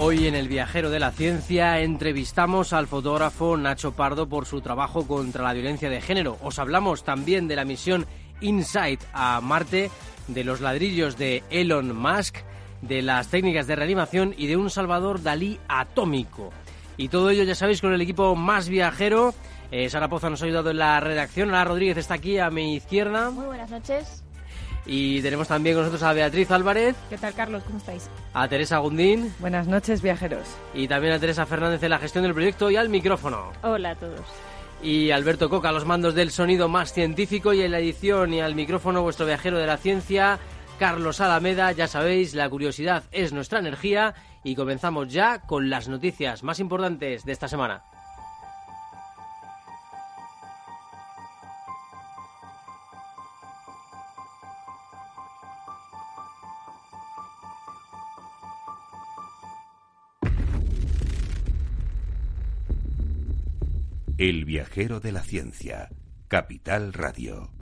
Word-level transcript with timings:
Hoy 0.00 0.28
en 0.28 0.36
El 0.36 0.46
Viajero 0.46 0.90
de 0.90 1.00
la 1.00 1.10
Ciencia 1.10 1.80
entrevistamos 1.80 2.72
al 2.72 2.86
fotógrafo 2.86 3.56
Nacho 3.56 3.94
Pardo 3.94 4.28
por 4.28 4.46
su 4.46 4.60
trabajo 4.60 5.08
contra 5.08 5.42
la 5.42 5.52
violencia 5.52 5.90
de 5.90 6.00
género. 6.00 6.38
Os 6.40 6.60
hablamos 6.60 7.02
también 7.02 7.48
de 7.48 7.56
la 7.56 7.64
misión 7.64 8.06
InSight 8.40 9.02
a 9.12 9.40
Marte, 9.40 9.90
de 10.28 10.44
los 10.44 10.60
ladrillos 10.60 11.18
de 11.18 11.42
Elon 11.50 11.96
Musk, 11.96 12.36
de 12.80 13.02
las 13.02 13.26
técnicas 13.26 13.66
de 13.66 13.74
reanimación 13.74 14.36
y 14.38 14.46
de 14.46 14.56
un 14.56 14.70
Salvador 14.70 15.20
Dalí 15.20 15.58
atómico. 15.66 16.52
Y 16.96 17.08
todo 17.08 17.30
ello, 17.30 17.42
ya 17.42 17.56
sabéis, 17.56 17.80
con 17.80 17.92
el 17.92 18.00
equipo 18.00 18.36
más 18.36 18.68
viajero. 18.68 19.34
Eh, 19.72 19.90
Sara 19.90 20.08
Poza 20.08 20.30
nos 20.30 20.40
ha 20.42 20.44
ayudado 20.44 20.70
en 20.70 20.78
la 20.78 21.00
redacción. 21.00 21.48
Ana 21.48 21.64
Rodríguez 21.64 21.96
está 21.96 22.14
aquí 22.14 22.38
a 22.38 22.50
mi 22.50 22.76
izquierda. 22.76 23.30
Muy 23.30 23.46
buenas 23.46 23.70
noches. 23.70 24.22
Y 24.90 25.20
tenemos 25.20 25.46
también 25.48 25.76
con 25.76 25.84
nosotros 25.84 26.02
a 26.02 26.14
Beatriz 26.14 26.50
Álvarez. 26.50 26.96
¿Qué 27.10 27.18
tal, 27.18 27.34
Carlos? 27.34 27.62
¿Cómo 27.64 27.76
estáis? 27.76 28.08
A 28.32 28.48
Teresa 28.48 28.78
Gundín. 28.78 29.34
Buenas 29.38 29.68
noches, 29.68 30.00
viajeros. 30.00 30.48
Y 30.72 30.88
también 30.88 31.12
a 31.12 31.18
Teresa 31.18 31.44
Fernández 31.44 31.82
en 31.82 31.90
la 31.90 31.98
gestión 31.98 32.24
del 32.24 32.32
proyecto 32.32 32.70
y 32.70 32.76
al 32.76 32.88
micrófono. 32.88 33.52
Hola 33.62 33.90
a 33.90 33.94
todos. 33.96 34.22
Y 34.82 35.10
Alberto 35.10 35.50
Coca 35.50 35.72
los 35.72 35.84
mandos 35.84 36.14
del 36.14 36.30
sonido 36.30 36.68
más 36.68 36.94
científico 36.94 37.52
y 37.52 37.60
en 37.60 37.72
la 37.72 37.80
edición 37.80 38.32
y 38.32 38.40
al 38.40 38.54
micrófono 38.54 39.02
vuestro 39.02 39.26
viajero 39.26 39.58
de 39.58 39.66
la 39.66 39.76
ciencia, 39.76 40.38
Carlos 40.78 41.20
Alameda. 41.20 41.70
Ya 41.72 41.86
sabéis, 41.86 42.34
la 42.34 42.48
curiosidad 42.48 43.02
es 43.12 43.34
nuestra 43.34 43.58
energía 43.58 44.14
y 44.42 44.54
comenzamos 44.54 45.12
ya 45.12 45.40
con 45.40 45.68
las 45.68 45.88
noticias 45.88 46.42
más 46.42 46.60
importantes 46.60 47.26
de 47.26 47.32
esta 47.32 47.48
semana. 47.48 47.82
El 64.18 64.44
viajero 64.44 64.98
de 64.98 65.12
la 65.12 65.22
ciencia, 65.22 65.90
Capital 66.26 66.92
Radio. 66.92 67.52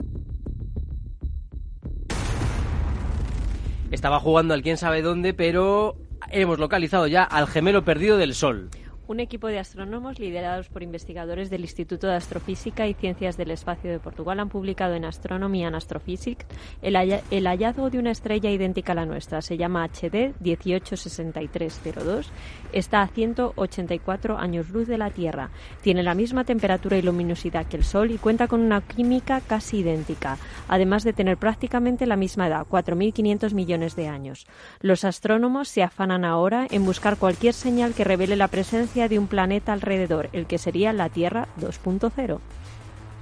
Estaba 3.91 4.19
jugando 4.19 4.55
al 4.55 4.63
quién 4.63 4.77
sabe 4.77 5.03
dónde, 5.03 5.35
pero 5.35 5.99
hemos 6.31 6.57
localizado 6.57 7.05
ya 7.05 7.21
al 7.23 7.45
gemelo 7.45 7.85
perdido 7.85 8.17
del 8.17 8.33
Sol. 8.33 8.71
Un 9.07 9.21
equipo 9.21 9.47
de 9.47 9.57
astrónomos 9.57 10.19
liderados 10.19 10.67
por 10.67 10.83
investigadores 10.83 11.49
del 11.49 11.61
Instituto 11.61 12.07
de 12.07 12.15
Astrofísica 12.15 12.87
y 12.87 12.93
Ciencias 12.93 13.37
del 13.37 13.51
Espacio 13.51 13.89
de 13.89 13.99
Portugal 13.99 14.41
han 14.41 14.49
publicado 14.49 14.95
en 14.95 15.05
Astronomy 15.05 15.63
and 15.63 15.77
Astrophysics 15.77 16.45
el, 16.81 16.97
el 17.31 17.47
hallazgo 17.47 17.89
de 17.89 17.99
una 17.99 18.11
estrella 18.11 18.51
idéntica 18.51 18.91
a 18.91 18.95
la 18.95 19.05
nuestra. 19.05 19.41
Se 19.41 19.55
llama 19.55 19.87
HD 19.87 20.33
186302. 20.41 22.29
Está 22.73 23.01
a 23.01 23.07
184 23.07 24.37
años 24.37 24.71
luz 24.71 24.89
de 24.89 24.97
la 24.97 25.09
Tierra. 25.09 25.51
Tiene 25.81 26.03
la 26.03 26.13
misma 26.13 26.43
temperatura 26.43 26.97
y 26.97 27.01
luminosidad 27.01 27.65
que 27.65 27.77
el 27.77 27.85
Sol 27.85 28.11
y 28.11 28.17
cuenta 28.17 28.49
con 28.49 28.59
una 28.59 28.81
química 28.81 29.39
casi 29.39 29.77
idéntica, 29.77 30.37
además 30.67 31.05
de 31.05 31.13
tener 31.13 31.37
prácticamente 31.37 32.07
la 32.07 32.17
misma 32.17 32.47
edad, 32.47 32.67
4.500 32.69 33.53
millones 33.53 33.95
de 33.95 34.09
años. 34.09 34.47
Los 34.81 35.05
astrónomos 35.05 35.69
se 35.69 35.81
afanan 35.81 36.25
ahora 36.25 36.67
en 36.69 36.83
buscar 36.83 37.15
cualquier 37.15 37.53
señal 37.53 37.93
que 37.93 38.03
revele 38.03 38.35
la 38.35 38.49
presencia 38.49 38.96
de 39.07 39.19
un 39.19 39.27
planeta 39.27 39.73
alrededor, 39.73 40.29
el 40.33 40.47
que 40.47 40.57
sería 40.57 40.91
la 40.93 41.09
Tierra 41.09 41.47
2.0. 41.61 42.39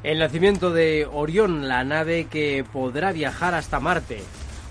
El 0.04 0.20
nacimiento 0.20 0.72
de 0.72 1.06
Orión, 1.12 1.68
la 1.68 1.84
nave 1.84 2.28
que 2.32 2.64
podrá 2.72 3.12
viajar 3.12 3.54
hasta 3.54 3.82
Marte. 3.82 4.20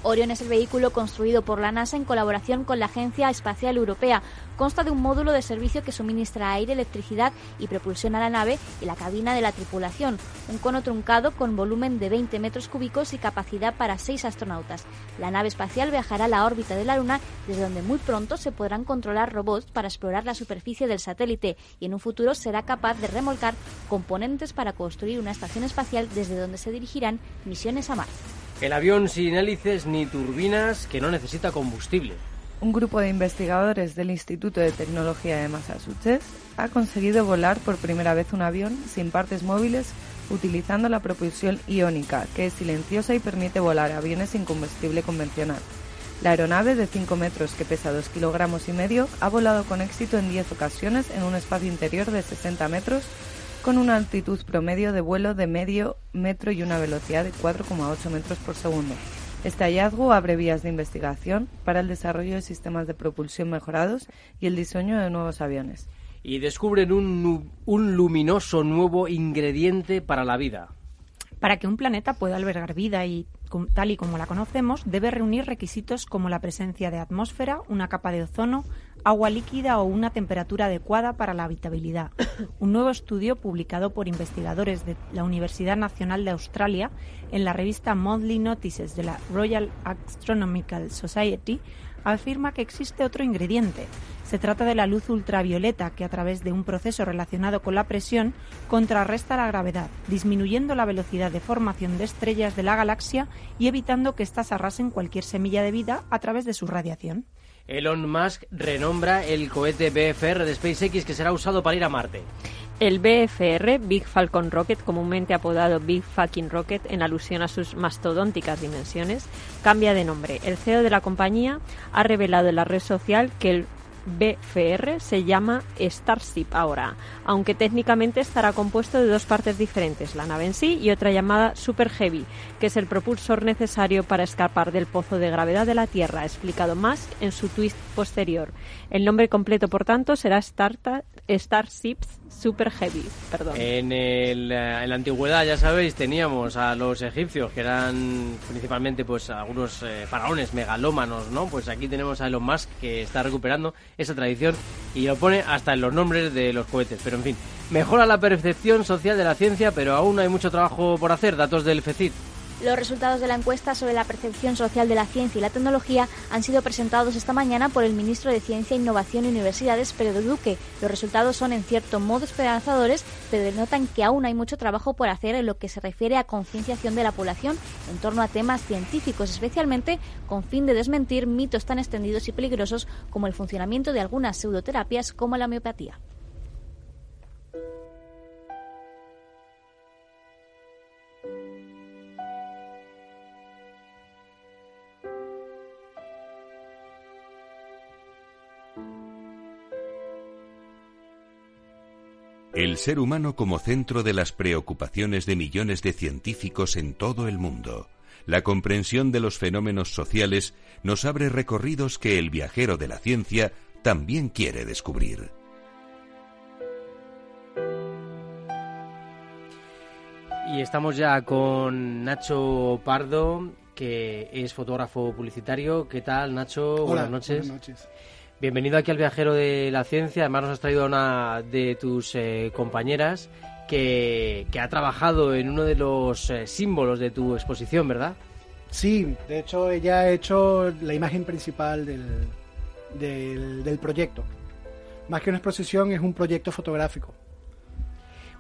Orion 0.07 0.31
es 0.31 0.43
el 0.43 0.49
vehículo 0.49 0.93
construido 0.93 1.41
por 1.41 1.59
la 1.59 1.73
NASA 1.73 1.97
en 1.97 2.05
colaboración 2.05 2.65
con 2.65 2.79
la 2.79 2.87
Agencia 2.87 3.31
Espacial 3.31 3.79
Europea. 3.79 4.23
Consta 4.59 4.85
de 4.85 4.91
un 4.91 5.01
módulo 5.01 5.33
de 5.33 5.41
servicio 5.41 5.83
que 5.83 5.93
suministra 5.93 6.53
aire, 6.53 6.75
electricidad 6.75 7.33
y 7.59 7.69
propulsión 7.69 8.15
a 8.15 8.21
la 8.21 8.29
nave 8.29 8.59
y 8.83 8.85
la 8.85 8.97
cabina 8.97 9.35
de 9.35 9.41
la 9.41 9.51
tripulación. 9.51 10.19
Un 10.49 10.59
cono 10.59 10.83
truncado 10.83 11.31
con 11.31 11.57
volumen 11.57 11.99
de 11.99 12.11
20 12.11 12.39
metros 12.39 12.69
cúbicos 12.69 13.15
y 13.15 13.19
capacidad 13.19 13.75
para 13.75 13.97
seis 13.97 14.27
astronautas. 14.27 14.85
La 15.19 15.31
nave 15.31 15.49
espacial 15.49 15.91
viajará 15.91 16.27
a 16.27 16.29
la 16.29 16.45
órbita 16.45 16.77
de 16.77 16.85
la 16.85 16.99
Luna, 16.99 17.21
desde 17.49 17.63
donde 17.63 17.81
muy 17.81 17.97
pronto 17.97 18.37
se 18.37 18.53
podrán 18.53 18.85
controlar 18.85 19.33
robots 19.33 19.71
para 19.73 19.89
explorar 19.89 20.27
la 20.27 20.35
superficie 20.35 20.87
del 20.87 21.01
satélite 21.01 21.57
y 21.81 21.87
en 21.87 21.95
un 21.95 22.01
futuro 22.01 22.35
será 22.35 22.63
capaz 22.63 23.01
de 23.01 23.07
remolcar 23.07 23.55
componentes 23.89 24.53
para 24.53 24.75
construir 24.75 25.19
una 25.19 25.31
estación 25.31 25.65
espacial 25.65 26.11
desde 26.15 26.39
donde 26.39 26.59
se 26.59 26.73
dirigirán 26.73 27.21
misiones 27.47 27.89
a 27.89 27.95
Marte. 27.95 28.34
El 28.61 28.73
avión 28.73 29.09
sin 29.09 29.35
hélices 29.35 29.85
ni 29.85 30.07
turbinas 30.07 30.87
que 30.87 31.01
no 31.01 31.11
necesita 31.11 31.51
combustible. 31.51 32.15
Un 32.61 32.73
grupo 32.73 33.01
de 33.01 33.09
investigadores 33.09 33.95
del 33.97 34.11
Instituto 34.11 34.61
de 34.61 34.71
Tecnología 34.71 35.39
de 35.39 35.49
Massachusetts 35.49 36.25
ha 36.57 36.69
conseguido 36.69 37.25
volar 37.25 37.59
por 37.59 37.77
primera 37.77 38.15
vez 38.15 38.33
un 38.33 38.43
avión 38.43 38.79
sin 38.89 39.11
partes 39.11 39.43
móviles 39.43 39.89
utilizando 40.31 40.89
la 40.89 41.01
propulsión 41.01 41.59
iónica, 41.67 42.27
que 42.35 42.47
es 42.47 42.55
silenciosa 42.55 43.15
y 43.15 43.19
permite 43.19 43.61
volar 43.61 43.93
aviones 43.93 44.31
sin 44.31 44.45
combustible 44.45 45.03
convencional. 45.03 45.59
La 46.23 46.31
aeronave 46.31 46.75
de 46.75 46.87
5 46.87 47.17
metros 47.17 47.53
que 47.53 47.65
pesa 47.65 47.93
2 47.93 48.09
kilogramos 48.09 48.69
y 48.69 48.73
medio 48.73 49.09
ha 49.21 49.29
volado 49.29 49.65
con 49.65 49.83
éxito 49.83 50.17
en 50.17 50.31
10 50.31 50.53
ocasiones 50.53 51.11
en 51.11 51.25
un 51.25 51.35
espacio 51.35 51.69
interior 51.69 52.11
de 52.11 52.23
60 52.23 52.69
metros 52.69 53.03
con 53.65 53.79
una 53.79 53.97
altitud 53.97 54.39
promedio 54.45 54.93
de 54.93 55.01
vuelo 55.01 55.35
de 55.35 55.47
medio 55.47 55.97
metro 56.13 56.53
y 56.53 56.63
una 56.63 56.79
velocidad 56.79 57.25
de 57.25 57.33
4,8 57.33 58.11
metros 58.11 58.37
por 58.41 58.55
segundo. 58.55 58.95
Este 59.43 59.65
hallazgo 59.65 60.13
abre 60.13 60.37
vías 60.37 60.63
de 60.63 60.69
investigación 60.69 61.49
para 61.65 61.81
el 61.81 61.89
desarrollo 61.89 62.35
de 62.35 62.43
sistemas 62.43 62.87
de 62.87 62.93
propulsión 62.93 63.49
mejorados 63.49 64.07
y 64.39 64.49
el 64.49 64.55
diseño 64.55 65.01
de 65.01 65.09
nuevos 65.09 65.41
aviones. 65.41 65.89
Y 66.23 66.41
descubren 66.41 66.93
un, 66.93 67.51
luminoso 67.65 68.65
nuevo 68.65 69.09
ingrediente 69.09 70.03
para 70.03 70.25
la 70.25 70.37
vida. 70.37 70.69
Para 71.41 71.59
que 71.59 71.67
un 71.67 71.79
planeta 71.79 72.13
pueda 72.15 72.37
albergar 72.37 72.75
vida 72.75 73.07
y 73.07 73.27
tal 73.73 73.91
y 73.91 73.97
como 73.97 74.19
la 74.19 74.27
conocemos, 74.27 74.83
debe 74.85 75.11
reunir 75.11 75.47
requisitos 75.47 76.05
como 76.05 76.29
la 76.29 76.41
presencia 76.41 76.91
de 76.91 76.99
atmósfera, 76.99 77.61
una 77.69 77.89
capa 77.89 78.13
de 78.13 78.25
ozono, 78.25 78.65
agua 79.05 79.31
líquida 79.31 79.79
o 79.79 79.85
una 79.85 80.11
temperatura 80.11 80.67
adecuada 80.67 81.13
para 81.13 81.35
la 81.35 81.45
habitabilidad. 81.45 82.11
Un 82.59 82.73
nuevo 82.73 82.91
estudio 82.91 83.37
publicado 83.37 83.91
por 83.91 84.09
investigadores 84.09 84.87
de 84.87 84.97
la 85.13 85.25
Universidad 85.25 85.77
Nacional 85.77 86.25
de 86.25 86.31
Australia 86.31 86.91
en 87.31 87.45
la 87.45 87.53
revista 87.53 87.95
Monthly 87.95 88.39
Notices 88.39 88.97
de 88.97 89.05
la 89.05 89.19
Royal 89.33 89.71
Astronomical 89.85 90.91
Society 90.91 91.61
afirma 92.05 92.53
que 92.53 92.63
existe 92.63 93.05
otro 93.05 93.25
ingrediente. 93.25 93.87
Se 94.25 94.39
trata 94.39 94.65
de 94.65 94.75
la 94.75 94.87
luz 94.87 95.09
ultravioleta 95.09 95.91
que 95.91 96.05
a 96.05 96.09
través 96.09 96.43
de 96.45 96.53
un 96.53 96.65
proceso 96.65 97.05
relacionado 97.05 97.63
con 97.63 97.75
la 97.75 97.85
presión 97.85 98.35
contrarresta 98.69 99.37
la 99.37 99.47
gravedad, 99.47 99.89
disminuyendo 100.09 100.75
la 100.75 100.85
velocidad 100.85 101.31
de 101.31 101.41
formación 101.41 101.99
de 101.99 102.05
estrellas 102.05 102.57
de 102.57 102.63
la 102.63 102.77
galaxia 102.77 103.29
y 103.59 103.69
evitando 103.69 104.15
que 104.15 104.23
éstas 104.23 104.53
arrasen 104.53 104.91
cualquier 104.91 105.25
semilla 105.25 105.63
de 105.63 105.71
vida 105.71 106.05
a 106.11 106.19
través 106.21 106.45
de 106.45 106.55
su 106.55 106.67
radiación. 106.67 107.27
Elon 107.67 108.11
Musk 108.11 108.45
renombra 108.51 109.25
el 109.25 109.49
cohete 109.49 109.89
BFR 109.89 110.45
de 110.45 110.55
SpaceX 110.55 111.05
que 111.07 111.15
será 111.15 111.33
usado 111.33 111.63
para 111.63 111.77
ir 111.77 111.85
a 111.85 111.89
Marte. 111.89 112.23
El 112.79 112.99
BFR, 112.99 113.79
Big 113.79 114.05
Falcon 114.05 114.51
Rocket, 114.51 114.83
comúnmente 114.83 115.33
apodado 115.33 115.81
Big 115.81 116.03
Fucking 116.03 116.51
Rocket 116.51 116.83
en 116.91 117.03
alusión 117.03 117.41
a 117.41 117.49
sus 117.49 117.75
mastodónticas 117.75 118.61
dimensiones, 118.61 119.25
cambia 119.63 119.95
de 119.95 120.05
nombre. 120.05 120.41
El 120.45 120.59
CEO 120.59 120.83
de 120.83 120.91
la 120.91 121.01
compañía 121.01 121.61
ha 121.93 122.03
revelado 122.03 122.49
en 122.49 122.57
la 122.57 122.65
red 122.65 122.81
social 122.81 123.31
que 123.39 123.51
el 123.51 123.67
BFR 124.07 125.01
se 125.01 125.25
llama 125.25 125.63
Starship 125.79 126.47
ahora, 126.53 126.97
aunque 127.25 127.55
técnicamente 127.55 128.21
estará 128.21 128.53
compuesto 128.53 128.99
de 128.99 129.09
dos 129.09 129.25
partes 129.25 129.59
diferentes, 129.59 130.15
la 130.15 130.27
nave 130.27 130.47
en 130.47 130.55
sí 130.55 130.79
y 130.81 130.91
otra 130.91 131.11
llamada 131.11 131.57
Super 131.57 131.89
Heavy, 131.91 132.25
que 132.61 132.67
es 132.67 132.77
el 132.77 132.87
propulsor 132.87 133.45
necesario 133.45 134.05
para 134.05 134.25
escapar 134.25 134.73
del 134.73 134.87
pozo 134.87 135.19
de 135.19 135.31
gravedad 135.31 135.67
de 135.67 135.75
la 135.75 135.87
Tierra, 135.87 136.25
explicado 136.25 136.77
Musk 136.77 137.11
en 137.21 137.33
su 137.33 137.49
twist 137.49 137.77
posterior. 137.95 138.53
El 138.91 139.05
nombre 139.05 139.29
completo, 139.29 139.69
por 139.69 139.85
tanto, 139.85 140.17
será 140.17 140.39
Starships 141.29 142.09
Super 142.29 142.71
Heavy. 142.71 143.05
Perdón. 143.31 143.55
En, 143.57 143.93
el, 143.93 144.53
eh, 144.53 144.83
en, 144.83 144.89
la 144.89 144.95
antigüedad, 144.95 145.45
ya 145.45 145.57
sabéis, 145.57 145.95
teníamos 145.95 146.57
a 146.57 146.75
los 146.75 147.01
egipcios, 147.03 147.53
que 147.53 147.61
eran 147.61 148.37
principalmente 148.49 149.05
pues 149.05 149.31
algunos 149.31 149.83
eh, 149.83 150.07
faraones 150.09 150.53
megalómanos, 150.53 151.31
¿no? 151.31 151.47
Pues 151.47 151.69
aquí 151.69 151.89
tenemos 151.89 152.21
a 152.21 152.27
Elon 152.27 152.43
Musk, 152.43 152.69
que 152.81 153.03
está 153.03 153.23
recuperando 153.23 153.75
esa 153.97 154.15
tradición 154.15 154.55
y 154.95 155.07
lo 155.07 155.17
pone 155.17 155.41
hasta 155.41 155.73
en 155.73 155.81
los 155.81 155.93
nombres 155.93 156.35
de 156.35 156.53
los 156.53 156.67
cohetes. 156.67 157.01
Pero 157.03 157.17
en 157.17 157.23
fin, 157.23 157.37
mejora 157.71 158.07
la 158.07 158.19
percepción 158.19 158.85
social 158.85 159.17
de 159.17 159.25
la 159.25 159.35
ciencia, 159.35 159.73
pero 159.73 159.95
aún 159.95 160.19
hay 160.19 160.29
mucho 160.29 160.51
trabajo 160.51 160.97
por 160.99 161.13
hacer. 161.13 161.37
Datos 161.37 161.65
del 161.65 161.83
FECIT. 161.83 162.13
Los 162.65 162.79
resultados 162.79 163.21
de 163.21 163.27
la 163.27 163.35
encuesta 163.35 163.75
sobre 163.75 163.93
la 163.93 164.05
percepción 164.05 164.57
social 164.57 164.89
de 164.89 164.95
la 164.95 165.05
ciencia 165.05 165.39
y 165.39 165.43
la 165.43 165.51
tecnología 165.51 166.09
han 166.31 166.43
sido 166.43 166.63
presentados 166.63 167.15
esta 167.15 167.35
mañana 167.35 167.69
por 167.69 167.85
el 167.85 167.93
ministro 167.93 168.33
de 168.33 168.41
Ciencia, 168.41 168.75
Innovación 168.75 169.27
y 169.27 169.29
Universidades, 169.29 169.93
Pedro 169.93 170.23
Duque. 170.23 170.57
Los 170.81 170.91
resultados 170.91 171.37
son 171.37 171.53
en 171.53 171.63
cierto 171.63 172.01
modo 172.01 172.25
esperanzadores, 172.25 173.05
pero 173.31 173.43
denotan 173.43 173.87
que 173.87 174.03
aún 174.03 174.25
hay 174.25 174.33
mucho 174.33 174.57
trabajo 174.57 174.95
por 174.95 175.11
hacer 175.11 175.35
en 175.35 175.45
lo 175.45 175.59
que 175.59 175.69
se 175.69 175.81
refiere 175.81 176.17
a 176.17 176.25
concienciación 176.25 176.95
de 176.95 177.03
la 177.03 177.13
población 177.13 177.59
en 177.91 177.99
torno 177.99 178.23
a 178.23 178.29
temas 178.29 178.63
científicos, 178.63 179.29
especialmente 179.29 179.99
con 180.27 180.43
fin 180.43 180.65
de 180.65 180.73
desmentir 180.73 181.27
mitos 181.27 181.67
tan 181.67 181.79
extendidos 181.79 182.29
y 182.29 182.33
peligrosos 182.33 182.89
como 183.11 183.27
el 183.27 183.35
funcionamiento 183.35 183.93
de 183.93 184.01
algunas 184.01 184.39
pseudoterapias 184.39 185.13
como 185.13 185.37
la 185.37 185.45
homeopatía. 185.45 186.01
El 202.55 202.77
ser 202.77 203.01
humano 203.01 203.35
como 203.35 203.59
centro 203.59 204.05
de 204.05 204.13
las 204.13 204.31
preocupaciones 204.31 205.27
de 205.27 205.35
millones 205.35 205.83
de 205.83 205.93
científicos 205.93 206.77
en 206.77 206.95
todo 206.95 207.27
el 207.27 207.37
mundo. 207.37 207.89
La 208.27 208.43
comprensión 208.43 209.11
de 209.11 209.19
los 209.19 209.39
fenómenos 209.39 209.93
sociales 209.93 210.55
nos 210.85 211.05
abre 211.05 211.31
recorridos 211.31 211.99
que 211.99 212.17
el 212.17 212.31
viajero 212.31 212.77
de 212.77 212.87
la 212.87 212.99
ciencia 212.99 213.51
también 213.83 214.29
quiere 214.29 214.65
descubrir. 214.65 215.33
Y 220.55 220.61
estamos 220.61 220.97
ya 220.97 221.23
con 221.23 222.05
Nacho 222.05 222.81
Pardo, 222.85 223.51
que 223.75 224.31
es 224.33 224.55
fotógrafo 224.55 225.13
publicitario. 225.13 225.89
¿Qué 225.89 226.03
tal, 226.03 226.33
Nacho? 226.33 226.87
buenas 226.87 227.11
noches. 227.11 227.49
Buenas 227.49 227.69
noches. 227.69 227.89
Bienvenido 228.41 228.77
aquí 228.77 228.91
al 228.91 228.97
Viajero 228.97 229.33
de 229.33 229.71
la 229.71 229.85
Ciencia. 229.85 230.25
Además 230.25 230.43
nos 230.43 230.51
has 230.53 230.61
traído 230.61 230.83
a 230.83 230.87
una 230.87 231.43
de 231.43 231.77
tus 231.77 232.15
eh, 232.17 232.51
compañeras 232.55 233.31
que, 233.69 234.47
ha 234.61 234.69
trabajado 234.69 235.35
en 235.35 235.49
uno 235.49 235.63
de 235.63 235.77
los 235.77 236.31
eh, 236.31 236.47
símbolos 236.47 236.99
de 236.99 237.11
tu 237.11 237.35
exposición, 237.35 237.87
¿verdad? 237.87 238.15
Sí, 238.71 239.17
de 239.29 239.39
hecho 239.39 239.71
ella 239.71 240.01
ha 240.01 240.11
hecho 240.11 240.73
la 240.83 240.95
imagen 240.95 241.25
principal 241.25 241.87
del, 241.87 242.27
del, 242.99 243.79
proyecto. 243.79 244.25
Más 245.09 245.23
que 245.23 245.31
una 245.31 245.39
exposición 245.39 245.93
es 245.93 246.01
un 246.01 246.13
proyecto 246.13 246.51
fotográfico. 246.51 247.15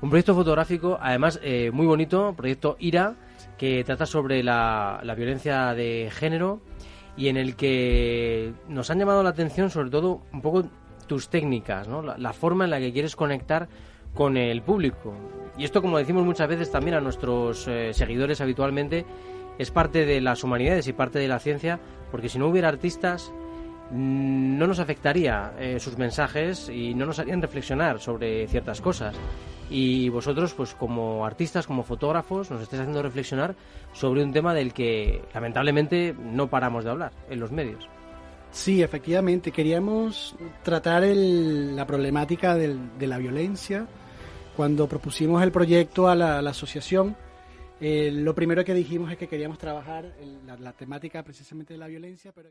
Un 0.02 0.10
proyecto 0.10 0.34
fotográfico, 0.34 0.98
además 1.00 1.38
eh, 1.42 1.70
muy 1.72 1.86
bonito, 1.86 2.34
proyecto 2.36 2.76
IRA, 2.80 3.14
que 3.56 3.84
trata 3.84 4.06
sobre 4.06 4.42
la, 4.42 5.00
la 5.04 5.14
violencia 5.14 5.72
de 5.72 6.10
género 6.12 6.60
y 7.16 7.28
en 7.28 7.36
el 7.36 7.56
que 7.56 8.52
nos 8.68 8.90
han 8.90 8.98
llamado 8.98 9.22
la 9.22 9.30
atención 9.30 9.70
sobre 9.70 9.90
todo 9.90 10.22
un 10.32 10.42
poco 10.42 10.64
tus 11.06 11.28
técnicas, 11.28 11.86
¿no? 11.86 12.02
la, 12.02 12.32
forma 12.32 12.64
en 12.64 12.70
la 12.70 12.80
que 12.80 12.92
quieres 12.92 13.14
conectar 13.14 13.68
con 14.14 14.36
el 14.36 14.62
público. 14.62 15.14
Y 15.58 15.64
esto, 15.64 15.82
como 15.82 15.98
decimos 15.98 16.24
muchas 16.24 16.48
veces 16.48 16.70
también 16.70 16.96
a 16.96 17.00
nuestros 17.00 17.68
eh, 17.68 17.92
seguidores 17.92 18.40
habitualmente, 18.40 19.04
es 19.58 19.70
parte 19.70 20.06
de 20.06 20.20
las 20.20 20.42
humanidades 20.42 20.88
y 20.88 20.92
parte 20.92 21.18
de 21.18 21.28
la 21.28 21.38
ciencia, 21.38 21.78
porque 22.10 22.28
si 22.28 22.38
no 22.38 22.48
hubiera 22.48 22.68
artistas, 22.68 23.32
mm, 23.90 24.58
no 24.58 24.66
nos 24.66 24.78
afectaría 24.78 25.52
eh, 25.58 25.78
sus 25.78 25.98
mensajes 25.98 26.68
y 26.68 26.94
no 26.94 27.06
nos 27.06 27.18
harían 27.18 27.42
reflexionar 27.42 28.00
sobre 28.00 28.48
ciertas 28.48 28.80
cosas 28.80 29.14
y 29.70 30.08
vosotros, 30.08 30.54
pues 30.54 30.74
como 30.74 31.24
artistas, 31.24 31.66
como 31.66 31.82
fotógrafos, 31.82 32.50
nos 32.50 32.62
estáis 32.62 32.80
haciendo 32.80 33.02
reflexionar 33.02 33.54
sobre 33.92 34.22
un 34.22 34.32
tema 34.32 34.54
del 34.54 34.72
que 34.72 35.22
lamentablemente 35.32 36.14
no 36.18 36.48
paramos 36.48 36.84
de 36.84 36.90
hablar 36.90 37.12
en 37.30 37.40
los 37.40 37.50
medios. 37.50 37.88
Sí, 38.50 38.82
efectivamente, 38.82 39.50
queríamos 39.50 40.36
tratar 40.62 41.02
la 41.04 41.86
problemática 41.86 42.54
de 42.54 43.06
la 43.06 43.18
violencia. 43.18 43.86
Cuando 44.56 44.86
propusimos 44.86 45.42
el 45.42 45.50
proyecto 45.50 46.08
a 46.08 46.14
la, 46.14 46.38
asociación, 46.38 47.16
eh, 47.80 48.12
lo 48.12 48.32
primero 48.34 48.64
que 48.64 48.72
dijimos 48.72 49.10
es 49.10 49.18
que 49.18 49.26
queríamos 49.26 49.58
trabajar 49.58 50.14
la, 50.46 50.56
la 50.56 50.72
temática 50.72 51.24
precisamente 51.24 51.74
de 51.74 51.78
la 51.78 51.88
violencia, 51.88 52.30
pero... 52.32 52.50